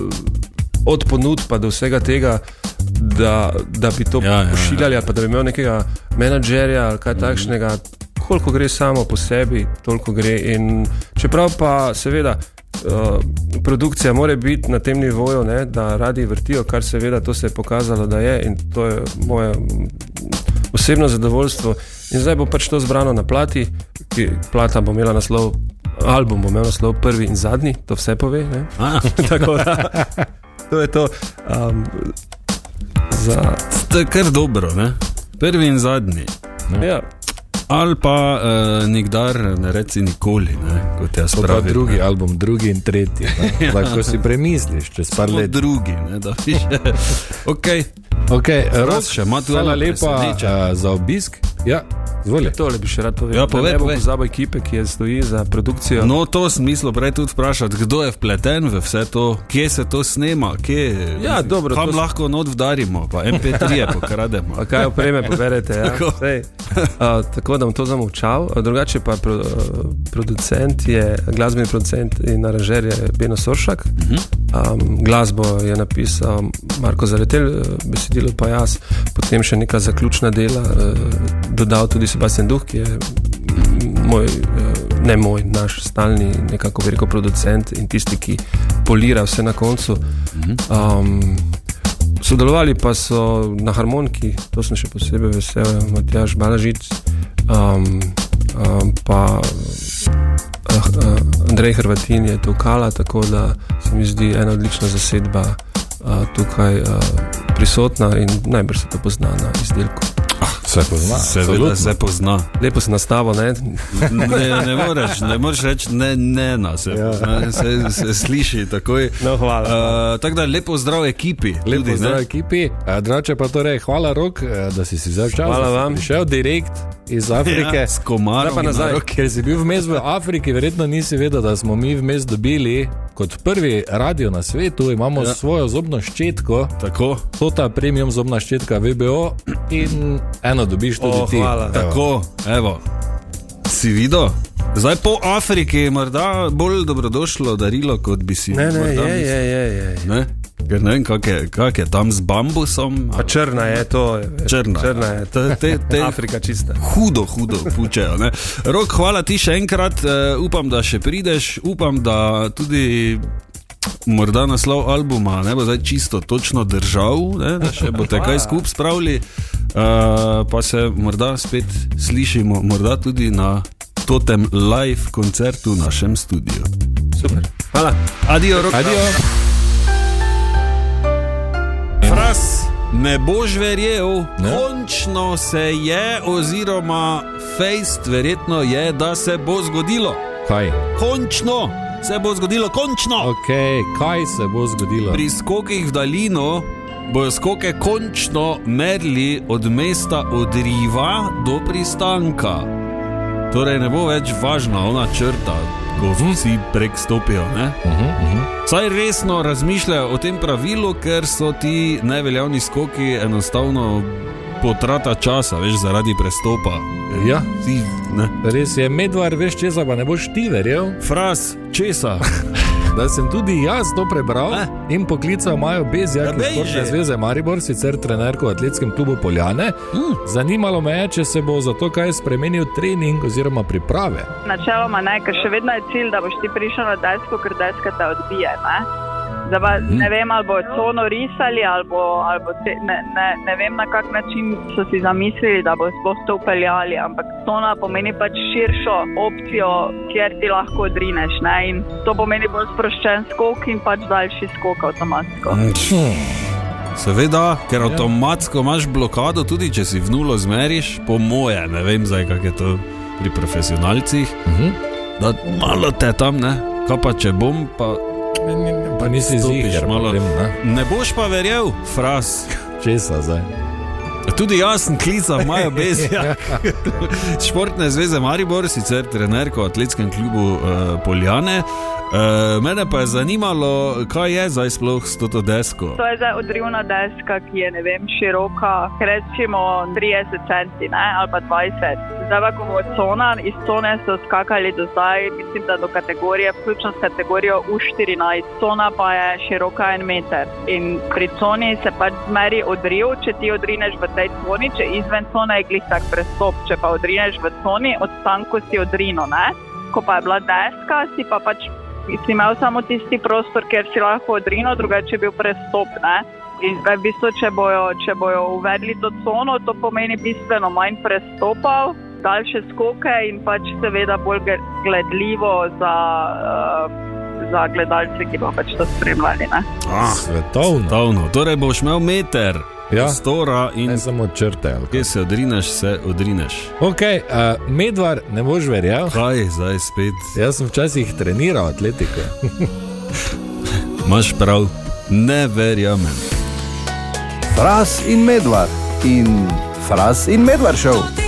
od 0.86 1.06
ponud 1.10 1.42
pa 1.50 1.58
do 1.58 1.70
vsega 1.70 2.00
tega, 2.00 2.40
da, 3.18 3.52
da 3.78 3.92
bi 3.98 4.04
to 4.04 4.22
Ja, 4.24 4.32
ja, 4.32 4.42
ja. 4.42 4.50
pošiljali, 4.52 4.96
ali 4.96 5.06
pa 5.06 5.14
da 5.14 5.22
bi 5.22 5.28
imel 5.28 5.44
nekega 5.44 5.84
menedžerja 6.18 6.88
ali 6.90 6.98
kaj 6.98 7.18
takšnega. 7.18 7.78
Koliko 8.28 8.52
gre 8.52 8.70
samo 8.70 9.04
po 9.04 9.18
sebi, 9.18 9.68
toliko 9.86 10.12
gre. 10.12 10.40
In 10.54 10.86
čeprav 11.16 11.58
pa 11.60 11.94
seveda. 11.94 12.38
Uh, 12.78 13.20
produkcija 13.64 14.14
mora 14.14 14.36
biti 14.36 14.72
na 14.72 14.80
tem 14.80 15.00
nivoju, 15.00 15.44
ne, 15.44 15.66
da 15.66 15.96
radi 15.98 16.26
vrtijo, 16.26 16.64
kar 16.64 16.84
seveda 16.84 17.20
to 17.20 17.34
se 17.34 17.48
je 17.48 17.50
pokazalo, 17.50 18.08
da 18.08 18.20
je 18.20 18.44
in 18.46 18.58
to 18.74 18.86
je 18.86 19.02
moje 19.28 19.54
osebno 20.74 21.08
zadovoljstvo. 21.08 21.76
In 22.12 22.20
zdaj 22.20 22.36
bo 22.36 22.46
pač 22.46 22.68
to 22.68 22.80
zbrano 22.80 23.14
na 23.14 23.24
plati, 23.24 23.68
ki 24.10 24.30
plata 24.52 24.82
bo 24.82 24.92
imela 24.92 25.14
naslov, 25.14 25.54
album 26.06 26.42
bo 26.42 26.50
imel 26.50 26.70
naslov 26.70 26.94
prvi 27.02 27.26
in 27.26 27.36
zadnji, 27.36 27.76
to 27.86 27.96
vse 27.96 28.16
pove. 28.16 28.44
Ne? 28.44 28.66
Tako 29.30 29.58
da 29.58 29.90
to 30.70 30.82
je 30.82 30.88
to. 30.88 31.08
Um, 31.50 31.86
za, 33.12 33.56
to 33.90 34.00
je 34.00 34.06
kar 34.06 34.32
dobro, 34.32 34.74
ne? 34.76 34.94
prvi 35.40 35.68
in 35.68 35.80
zadnji. 35.80 36.26
ja, 36.84 37.02
Ali 37.68 37.96
pa 37.96 38.40
uh, 38.84 38.88
nikdar 38.90 39.36
ne 39.60 39.72
reci 39.72 40.02
nikoli, 40.02 40.56
ne? 40.64 40.96
kot 41.00 41.18
jaz 41.18 41.32
To 41.32 41.42
pa 41.42 41.48
pravim. 41.48 41.68
drugi 41.68 41.94
ne. 41.94 42.00
album, 42.02 42.38
drugi 42.38 42.70
in 42.70 42.82
tretji. 42.82 43.28
Lahko 43.74 44.04
si 44.08 44.18
premisliš, 44.18 44.90
čez 44.90 45.10
par 45.10 45.28
Samo 45.28 45.40
let. 45.40 45.52
drugi, 45.52 45.92
ne, 45.92 46.20
da 46.20 46.34
piše. 46.46 46.80
okay. 47.54 47.84
Okay, 48.30 48.64
Raz 48.86 49.10
še, 49.10 49.22
ima 49.22 49.42
tu 49.42 49.54
hvala 49.54 49.74
eno 49.74 49.86
lepa 49.86 50.16
uh, 50.16 50.74
za 50.74 50.92
obisk. 50.92 51.38
Ja, 51.66 51.84
zvoli. 52.28 52.52
tole 52.54 52.78
bi 52.82 52.92
še 52.92 53.08
rad 53.08 53.16
povedal. 53.16 53.42
Ja, 53.42 53.48
povej, 53.48 53.74
ne 53.74 53.80
bom 53.80 53.88
povej. 53.88 54.02
pozabil 54.04 54.30
ekipe, 54.30 54.62
ki 54.64 54.82
je 54.82 54.86
stoji 54.88 55.22
za 55.24 55.46
produkcijo. 55.46 56.06
No, 56.06 56.26
to 56.26 56.46
sem 56.52 56.66
mislil 56.68 56.94
prej 56.94 57.16
tudi 57.18 57.32
vprašati, 57.34 57.82
kdo 57.86 58.04
je 58.04 58.12
vpleten 58.16 58.70
v 58.70 58.82
vse 58.84 59.06
to, 59.12 59.26
kje 59.48 59.70
se 59.70 59.84
to 59.90 60.04
snema, 60.04 60.54
kje 60.62 60.88
Ja, 61.24 61.42
dobro, 61.42 61.76
kam 61.76 61.92
to 61.92 61.98
lahko 61.98 62.28
not 62.28 62.48
vdarimo, 62.48 63.08
pa 63.12 63.24
MP3 63.24 63.72
je 63.72 63.88
pokrademo. 63.94 64.56
A 64.60 64.66
kaj 64.66 64.86
opreme 64.86 65.24
poberete? 65.24 65.74
Ja? 65.74 65.84
Tako. 65.90 66.12
Sej, 66.20 66.40
uh, 66.40 67.26
tako 67.36 67.58
da 67.58 67.66
bom 67.66 67.74
to 67.74 67.86
zamolčal. 67.86 68.50
A 68.56 68.62
Drugače 68.62 69.00
pa 69.00 69.16
pro, 69.22 69.36
uh, 69.36 69.44
producent 70.12 70.88
je, 70.88 71.16
glasbeni 71.28 71.68
producent 71.68 72.20
in 72.20 72.46
aranžer 72.46 72.86
je 72.86 72.96
Beno 73.18 73.38
Soršak. 73.38 73.86
Um, 73.88 75.04
glasbo 75.04 75.44
je 75.64 75.76
napisal 75.76 76.42
Marko 76.82 77.06
Zaretel, 77.06 77.46
uh, 77.46 77.54
besedilo 77.86 78.32
pa 78.38 78.48
jaz, 78.48 78.78
potem 79.16 79.44
še 79.44 79.58
neka 79.58 79.80
zaključna 79.80 80.32
dela, 80.32 80.62
uh, 80.62 81.47
dodal 81.58 81.88
tudi 81.90 82.08
Sebastian 82.08 82.48
Duh, 82.48 82.64
ki 82.66 82.78
je 82.78 83.00
moj, 84.06 84.26
uh, 84.26 85.06
ne 85.06 85.18
moj, 85.18 85.44
naš 85.46 85.82
stalni 85.84 86.32
nekako 86.52 86.86
veliko 86.86 87.06
producent 87.06 87.72
in 87.78 87.88
tisti, 87.88 88.18
ki 88.18 88.38
polira 88.86 89.26
vse 89.26 89.44
na 89.44 89.54
koncu. 89.54 89.98
Um, 90.70 91.38
Sodelovali 92.22 92.74
pa 92.76 92.94
so 92.94 93.56
na 93.62 93.72
harmoniki, 93.72 94.34
to 94.52 94.64
sem 94.66 94.76
še 94.76 94.90
posebej 94.92 95.38
vesel, 95.38 95.70
Matjaš 95.94 96.34
Balažic, 96.36 96.82
um, 97.46 97.86
um, 98.58 98.92
pa 99.06 99.22
uh, 99.38 100.88
uh, 100.98 101.50
Andrej 101.50 101.78
Hrvatin 101.80 102.26
je 102.26 102.38
to 102.42 102.58
kala, 102.58 102.92
tako 102.92 103.24
da 103.32 103.54
se 103.86 103.96
mi 103.96 104.06
zdi 104.06 104.34
ena 104.34 104.58
odlična 104.58 104.88
zasedba 104.92 105.46
uh, 105.46 106.26
tukaj 106.36 106.82
uh, 106.82 107.00
prisotna 107.56 108.12
in 108.18 108.30
najbrž 108.46 108.82
se 108.82 108.90
to 108.92 108.98
pozna 109.04 109.32
na 109.40 109.52
izdelku. 109.62 110.17
Se 110.68 110.80
pozna. 110.82 111.18
Seveda 111.18 111.76
se 111.76 111.94
pozna. 111.94 112.40
Lepo 112.62 112.82
se 112.82 112.92
nastavo, 112.92 113.34
ne? 113.34 113.54
Ne, 114.12 114.38
ne 114.66 114.76
moreš, 114.78 115.20
ne 115.22 115.38
moreš 115.38 115.62
reči 115.62 115.90
ne, 115.92 116.16
ne 116.16 116.58
na 116.58 116.78
se, 116.78 116.90
Ja. 116.90 117.12
pozna, 117.12 117.52
se, 117.52 117.64
se 117.92 118.14
sliši 118.16 118.66
takoj. 118.66 119.10
No, 119.22 119.38
hvala. 119.38 119.62
Uh, 120.14 120.20
tako 120.20 120.36
da 120.36 120.46
lepo 120.46 120.78
zdrav 120.78 121.06
ekipi. 121.06 121.54
Lepo 121.56 121.64
tudi, 121.78 121.92
ne. 121.92 121.98
zdrav 121.98 122.20
ekipi. 122.20 122.64
Eh, 122.64 123.02
Drugače 123.02 123.36
pa 123.36 123.48
torej, 123.48 123.80
hvala 123.80 124.14
rok, 124.14 124.42
eh, 124.42 124.70
da 124.72 124.86
si 124.86 124.98
si 124.98 125.10
vzel 125.10 125.30
čas. 125.30 125.46
Hvala 125.46 125.68
si 125.68 125.74
vam. 125.74 125.94
Prišel 125.94 126.26
direkt 126.26 126.72
iz 127.10 127.32
Afrike. 127.32 127.78
Ja, 127.78 127.88
s 127.88 128.00
komarom 128.00 128.52
Zdaj 128.52 128.56
pa 128.56 128.62
na 128.62 128.70
nazaj. 128.70 128.92
roki. 128.92 129.16
Ker 129.16 129.30
si 129.30 129.42
bil 129.42 129.58
vmes 129.58 129.86
v 129.86 130.00
Afriki, 130.04 130.52
verjetno 130.52 130.88
nisi 130.88 131.18
vedel, 131.18 131.42
da 131.42 131.56
smo 131.56 131.76
mi 131.76 131.96
vmes 131.96 132.26
dobili 132.26 132.90
kot 133.18 133.38
prvi 133.40 133.84
radio 133.90 134.30
na 134.30 134.44
svetu, 134.44 134.92
imamo 134.92 135.22
Ja. 135.22 135.34
svojo 135.34 135.68
zobno 135.68 135.98
ščetko, 136.00 136.68
Tako, 136.82 137.08
to 137.40 137.50
ta 137.50 137.70
premium 137.70 138.12
zobna 138.12 138.40
ščetka 138.40 138.78
VBO 138.78 139.34
in 139.72 140.20
eno 140.44 140.66
dobiš 140.66 141.00
tudi 141.00 141.18
O, 141.18 141.26
ti. 141.26 141.38
hvala. 141.38 141.66
Evo. 141.66 141.74
tako, 141.82 142.22
evo. 142.48 142.80
Si 143.68 143.90
videl? 143.90 144.30
Zdaj 144.76 144.96
po 144.98 145.18
Afriki 145.24 145.78
je 145.80 145.92
morda 145.92 146.26
bolj 146.52 146.86
dobrodošlo 146.86 147.56
darilo, 147.56 147.98
kot 147.98 148.20
bi 148.20 148.36
si 148.36 148.52
Ne, 148.52 148.66
ne, 148.68 148.80
je, 148.80 148.96
je, 149.20 149.42
je, 149.44 149.64
je. 149.74 149.98
Ne? 150.06 150.26
Ker 150.68 150.82
ne 150.84 150.92
vem, 150.92 151.04
kak 151.04 151.28
je, 151.28 151.36
kak 151.48 151.78
je 151.78 151.86
tam 151.88 152.12
z 152.12 152.20
bambusom. 152.28 153.08
Pa 153.16 153.24
črna 153.24 153.66
je 153.72 153.84
to. 153.88 154.20
Črna. 154.48 154.82
črna 154.82 155.08
je. 155.08 155.26
Te, 155.26 155.56
te, 155.56 155.70
te, 155.90 156.02
Afrika 156.04 156.40
čista. 156.40 156.76
Hudo, 156.92 157.24
hudo 157.26 157.58
pučejo. 157.76 158.18
Ne? 158.18 158.32
Rok, 158.66 158.92
hvala 159.00 159.24
ti 159.24 159.40
še 159.40 159.56
enkrat, 159.62 160.04
uh, 160.04 160.36
upam, 160.44 160.68
da 160.68 160.84
še 160.84 161.00
prideš, 161.00 161.58
upam, 161.64 162.04
da 162.04 162.50
tudi. 162.52 163.20
Morda 164.08 164.44
naslov 164.48 164.90
albuma 164.92 165.40
ne 165.48 165.54
bo 165.56 165.64
zdaj 165.64 165.80
čisto 165.84 166.20
točno 166.20 166.66
držal, 166.68 167.40
ne, 167.40 167.54
da 167.62 167.72
še 167.72 167.92
boste 167.96 168.20
kaj 168.20 168.42
skupaj 168.44 168.72
spravili, 168.72 169.16
uh, 169.20 170.44
pa 170.52 170.64
se 170.64 170.90
morda 170.92 171.34
spet 171.40 171.72
slišimo, 171.96 172.60
morda 172.68 172.98
tudi 173.00 173.32
na 173.32 173.62
totem 174.04 174.48
live 174.52 175.12
koncertu 175.16 175.76
v 175.76 175.88
našem 175.88 176.20
studiu. 176.20 176.68
Super. 177.16 177.48
Hvala. 177.72 177.96
Adijo, 178.28 178.64
rok. 178.68 178.76
Adijo. 178.76 179.47
Fras, 182.10 182.64
ne 182.94 183.20
boš 183.20 183.58
verjel, 183.58 184.08
Ne? 184.40 184.52
končno 184.58 185.38
se 185.38 185.60
je, 185.60 186.22
oziroma 186.26 187.22
fejst, 187.58 188.08
verjetno 188.08 188.62
je, 188.62 188.92
da 188.92 189.16
se 189.16 189.38
bo 189.38 189.62
zgodilo. 189.62 190.16
Kaj? 190.48 190.72
Končno 191.00 191.70
se 192.08 192.20
bo 192.24 192.36
zgodilo, 192.36 192.70
končno. 192.70 193.16
Ok, 193.30 193.48
kaj 194.00 194.20
se 194.26 194.48
bo 194.54 194.68
zgodilo? 194.68 195.14
Pri 195.14 195.30
skokih 195.30 195.88
v 195.88 195.92
daljino 195.92 196.62
bojo 197.14 197.32
skoke 197.32 197.74
končno 197.80 198.58
merili 198.66 199.44
od 199.48 199.72
mesta 199.72 200.20
odriva 200.32 201.30
do 201.46 201.60
pristanka. 201.70 202.77
Torej 203.54 203.80
ne 203.80 203.90
bo 203.90 204.08
več 204.10 204.34
važna 204.42 204.82
ona 204.90 205.06
črta, 205.14 205.56
ko 206.00 206.12
vsi 206.20 206.58
prek 206.74 206.98
stopijo. 207.00 207.46
Ne? 207.56 207.72
Saj 208.68 208.90
resno 208.90 209.42
razmišljajo 209.44 210.10
o 210.12 210.18
tem 210.18 210.38
pravilu, 210.42 210.94
ker 211.04 211.26
so 211.26 211.54
ti 211.62 212.00
neveljavni 212.04 212.60
skoki 212.60 213.14
enostavno 213.24 214.02
potrata 214.62 215.16
časa, 215.16 215.60
veš, 215.64 215.80
zaradi 215.82 216.16
prestopa. 216.20 216.78
Ja. 217.28 217.42
Ti, 217.66 217.80
ne. 218.18 218.30
Res 218.52 218.78
je, 218.78 218.90
medvar, 218.90 219.36
veš 219.36 219.60
česa, 219.64 219.86
pa 219.88 219.96
ne 219.96 220.06
boš 220.06 220.32
ti 220.36 220.50
verjel, 220.52 220.92
Fras, 221.08 221.54
česa? 221.72 222.18
da 222.98 223.08
sem 223.08 223.30
tudi 223.30 223.64
jaz 223.64 223.94
to 223.96 224.06
prebral 224.06 224.52
Ne. 224.52 224.66
in 224.90 225.06
poklical 225.06 225.58
Majo 225.58 225.84
Bezjak 225.86 226.26
Ja, 226.28 226.34
iz 226.34 226.46
Športne 226.48 226.66
že. 226.74 226.86
zveze 226.86 227.18
Maribor, 227.18 227.62
sicer 227.62 227.98
trenerko 227.98 228.46
v 228.46 228.52
atletskem 228.52 228.92
klubu 228.92 229.16
Poljane. 229.22 229.68
Mm. 229.94 230.14
Zanimalo 230.28 230.82
me 230.82 230.92
je, 230.94 231.08
če 231.08 231.26
se 231.26 231.42
bo 231.42 231.62
za 231.62 231.74
to 231.74 231.90
kaj 231.90 232.14
spremenil 232.14 232.66
trening 232.76 233.24
oziroma 233.24 233.64
priprave. 233.64 234.26
Načeloma 234.46 235.02
ne, 235.02 235.20
ker 235.20 235.36
še 235.36 235.50
vedno 235.50 235.72
je 235.72 235.82
cilj, 235.92 236.10
da 236.10 236.22
boš 236.22 236.34
ti 236.42 236.50
prišel 236.50 236.86
na 236.86 236.96
desko, 236.98 237.38
ker 237.38 237.54
deska 237.56 237.92
te 237.92 238.06
odbije. 238.08 238.52
Ne, 238.60 238.78
Zdaj 239.48 239.60
pa 239.64 239.72
ne 239.80 240.10
vem, 240.10 240.32
ali 240.32 240.48
bo 240.48 240.56
cono 240.76 241.04
risali, 241.08 241.64
ali 241.74 241.84
bo, 241.92 242.02
ali 242.28 242.40
bo 242.46 242.52
te, 242.66 242.74
ne, 242.88 242.98
ne, 243.16 243.28
ne 243.48 243.54
vem, 243.56 243.76
na 243.80 243.86
kak 243.94 244.08
način 244.12 244.56
so 244.76 244.84
si 244.92 245.00
zamislili, 245.00 245.64
da 245.64 245.76
bo 245.80 245.88
sploh 246.00 246.20
to 246.28 246.36
upeljali, 246.36 246.98
ampak 246.98 247.26
cona 247.46 247.76
pomeni 247.80 248.12
pač 248.20 248.36
širšo 248.52 248.96
opcijo, 249.28 249.70
kjer 250.12 250.36
ti 250.40 250.52
lahko 250.52 250.90
odrineš. 250.90 251.40
Ne? 251.48 251.56
In 251.70 251.84
to 252.06 252.16
pomeni 252.18 252.50
bolj 252.52 252.68
sproščen 252.74 253.24
skok 253.32 253.70
in 253.72 253.80
pač 253.86 254.04
daljši 254.12 254.50
skok 254.58 254.84
avtomatsko. 254.90 255.56
Seveda, 256.98 257.46
ker 257.70 257.86
avtomatsko 257.88 258.66
imaš 258.66 258.90
blokado, 258.92 259.46
tudi 259.48 259.70
če 259.72 259.86
si 259.86 260.04
v 260.04 260.12
nulo 260.12 260.36
zmeriš, 260.36 260.98
po 261.08 261.22
moje, 261.22 261.62
ne 261.72 261.86
vem 261.88 262.04
zdaj, 262.10 262.28
kako 262.34 262.52
je 262.52 262.56
to 262.60 262.76
pri 263.22 263.32
profesionalcih. 263.40 264.36
Mhm. 264.48 264.76
Da 265.22 265.32
malo 265.62 265.92
te 265.92 266.12
tam, 266.14 266.36
ne, 266.42 266.52
kaj 266.90 267.00
pa 267.02 267.16
če 267.16 267.32
bom, 267.34 267.64
pa 267.78 267.96
Pa 269.00 269.08
nisi 269.08 269.40
ziger, 269.40 269.88
malo. 269.88 270.12
potem, 270.12 270.24
ne? 270.24 270.74
Ne 270.76 270.86
boš 270.90 271.14
pa 271.16 271.28
verjel, 271.28 271.72
fras. 271.96 272.48
Česa 272.84 273.22
zdaj? 273.22 273.42
Tudi 274.38 274.58
jaz 274.58 274.82
sem 274.82 274.98
klical, 274.98 275.42
imajo 275.42 275.72
bezja. 275.72 276.36
Športne 277.48 277.90
zveze 277.90 278.20
Maribor, 278.20 278.68
sicer 278.70 279.08
trenerko 279.12 279.64
v 279.64 279.70
atletskem 279.72 280.12
klubu 280.12 280.46
uh, 280.56 280.60
Poljane. 281.06 281.62
Uh, 282.08 282.64
mene 282.64 282.86
pa 282.92 283.00
je 283.00 283.06
zanimalo, 283.06 284.06
kaj 284.08 284.32
je 284.32 284.50
zdaj 284.50 284.70
sploh 284.70 285.08
s 285.08 285.18
to 285.18 285.42
desko. 285.42 285.96
To 285.98 286.08
je 286.08 286.18
zdaj 286.18 286.34
odrivna 286.40 286.84
deska, 286.84 287.40
ki 287.40 287.60
je 287.60 287.72
vem, 287.84 288.08
široka, 288.20 288.90
recimo 289.00 289.60
30 289.96 290.48
cm 290.48 290.94
ali 290.94 291.32
pa 291.32 291.40
20. 291.42 292.17
Zdaj 292.28 292.42
pa, 292.44 292.50
ko 292.52 292.66
bo 292.68 292.80
cona, 292.96 293.28
iz 293.40 293.56
cone 293.66 293.94
so 294.06 294.18
skakali 294.26 294.72
do 294.76 294.86
zdaj, 294.92 295.30
mislim, 295.38 295.64
da 295.68 295.78
do 295.78 295.88
kategorije, 295.88 296.52
vključno 296.52 296.92
s 296.92 297.02
kategorijo 297.02 297.62
U14. 297.72 298.44
Cona 298.60 298.92
pa 298.98 299.14
je 299.14 299.38
široka 299.48 299.86
en 299.94 300.02
meter. 300.06 300.48
In 300.68 301.00
pri 301.14 301.30
coni 301.40 301.78
se 301.84 301.92
pač 302.00 302.14
zmeri 302.28 302.60
odriv, 302.74 303.14
če 303.24 303.32
ti 303.40 303.52
odrineš 303.52 303.96
v 304.02 304.10
tej 304.16 304.28
coni, 304.44 304.70
če 304.78 304.90
izven 305.00 305.26
cone 305.32 305.58
je 305.58 305.68
glih 305.70 305.86
tak 305.90 306.04
prestop, 306.12 306.60
če 306.68 306.76
pa 306.82 306.92
odrineš 306.98 307.38
v 307.44 307.52
coni, 307.64 307.94
od 308.02 308.12
stanku 308.20 308.60
si 308.68 308.80
odrino. 308.80 309.24
Ne? 309.32 309.46
Ko 309.96 310.04
pa 310.04 310.18
je 310.20 310.26
bila 310.28 310.40
deska, 310.50 310.98
si 311.16 311.24
pa 311.30 311.40
pač 311.40 311.64
si 312.08 312.32
imel 312.36 312.58
samo 312.60 312.82
tisti 312.82 313.22
prostor, 313.24 313.64
kjer 313.72 313.88
si 313.94 314.04
lahko 314.04 314.36
odrinil, 314.42 314.76
drugače 314.76 315.16
je 315.16 315.22
bil 315.24 315.32
prestop. 315.32 315.96
Ne? 316.04 316.18
In 316.60 316.76
zdaj, 316.82 317.00
v 317.00 317.08
bistvu, 317.08 317.32
če, 317.40 317.54
bojo, 317.56 317.88
če 318.04 318.18
bojo 318.20 318.44
uvedli 318.58 318.98
to 319.00 319.14
cono, 319.24 319.56
to 319.64 319.78
pomeni 319.80 320.20
bistveno 320.20 320.74
manj 320.74 321.00
prestopov, 321.06 321.96
daljše 322.24 322.62
skoke 322.74 323.14
in 323.30 323.40
pač 323.46 323.62
seveda 323.82 324.18
bolj 324.18 324.40
gledljivo 324.84 325.70
za, 325.80 325.96
uh, 326.86 326.92
za 327.52 327.68
gledalce, 327.68 328.32
ki 328.32 328.38
bo 328.38 328.52
pač 328.52 328.66
to 328.78 328.86
spremljali. 328.88 329.48
Ne? 329.52 329.62
Ah, 329.92 330.12
Svetovno. 330.14 330.90
Davno. 330.90 331.30
Torej 331.34 331.56
boš 331.56 331.82
imel 331.82 332.00
meter 332.00 332.56
Ja. 332.92 333.04
prostora 333.04 333.70
in 333.76 333.90
Ne 333.90 333.98
samo 333.98 334.28
črte. 334.28 334.76
kje 334.92 335.04
se 335.04 335.22
odrineš, 335.22 335.66
se 335.66 336.00
odrineš. 336.06 336.54
Ok, 336.80 337.02
uh, 337.02 337.38
medvar, 337.70 338.20
ne 338.32 338.44
boš 338.44 338.64
verjel. 338.66 339.10
Kaj 339.10 339.36
zdaj 339.36 339.80
spet? 339.80 340.14
Jaz 340.38 340.56
sem 340.56 340.68
včasih 340.68 341.14
treniral 341.14 341.68
atletiko. 341.68 342.22
Imaš 344.08 344.34
prav, 344.40 344.68
ne 345.10 345.48
verjamem. 345.48 346.16
Fras 347.56 348.08
in 348.08 348.24
medvard 348.24 348.70
in 349.06 349.48
Fras 349.88 350.28
in 350.28 350.42
medvard 350.42 350.78
šel. 350.78 351.27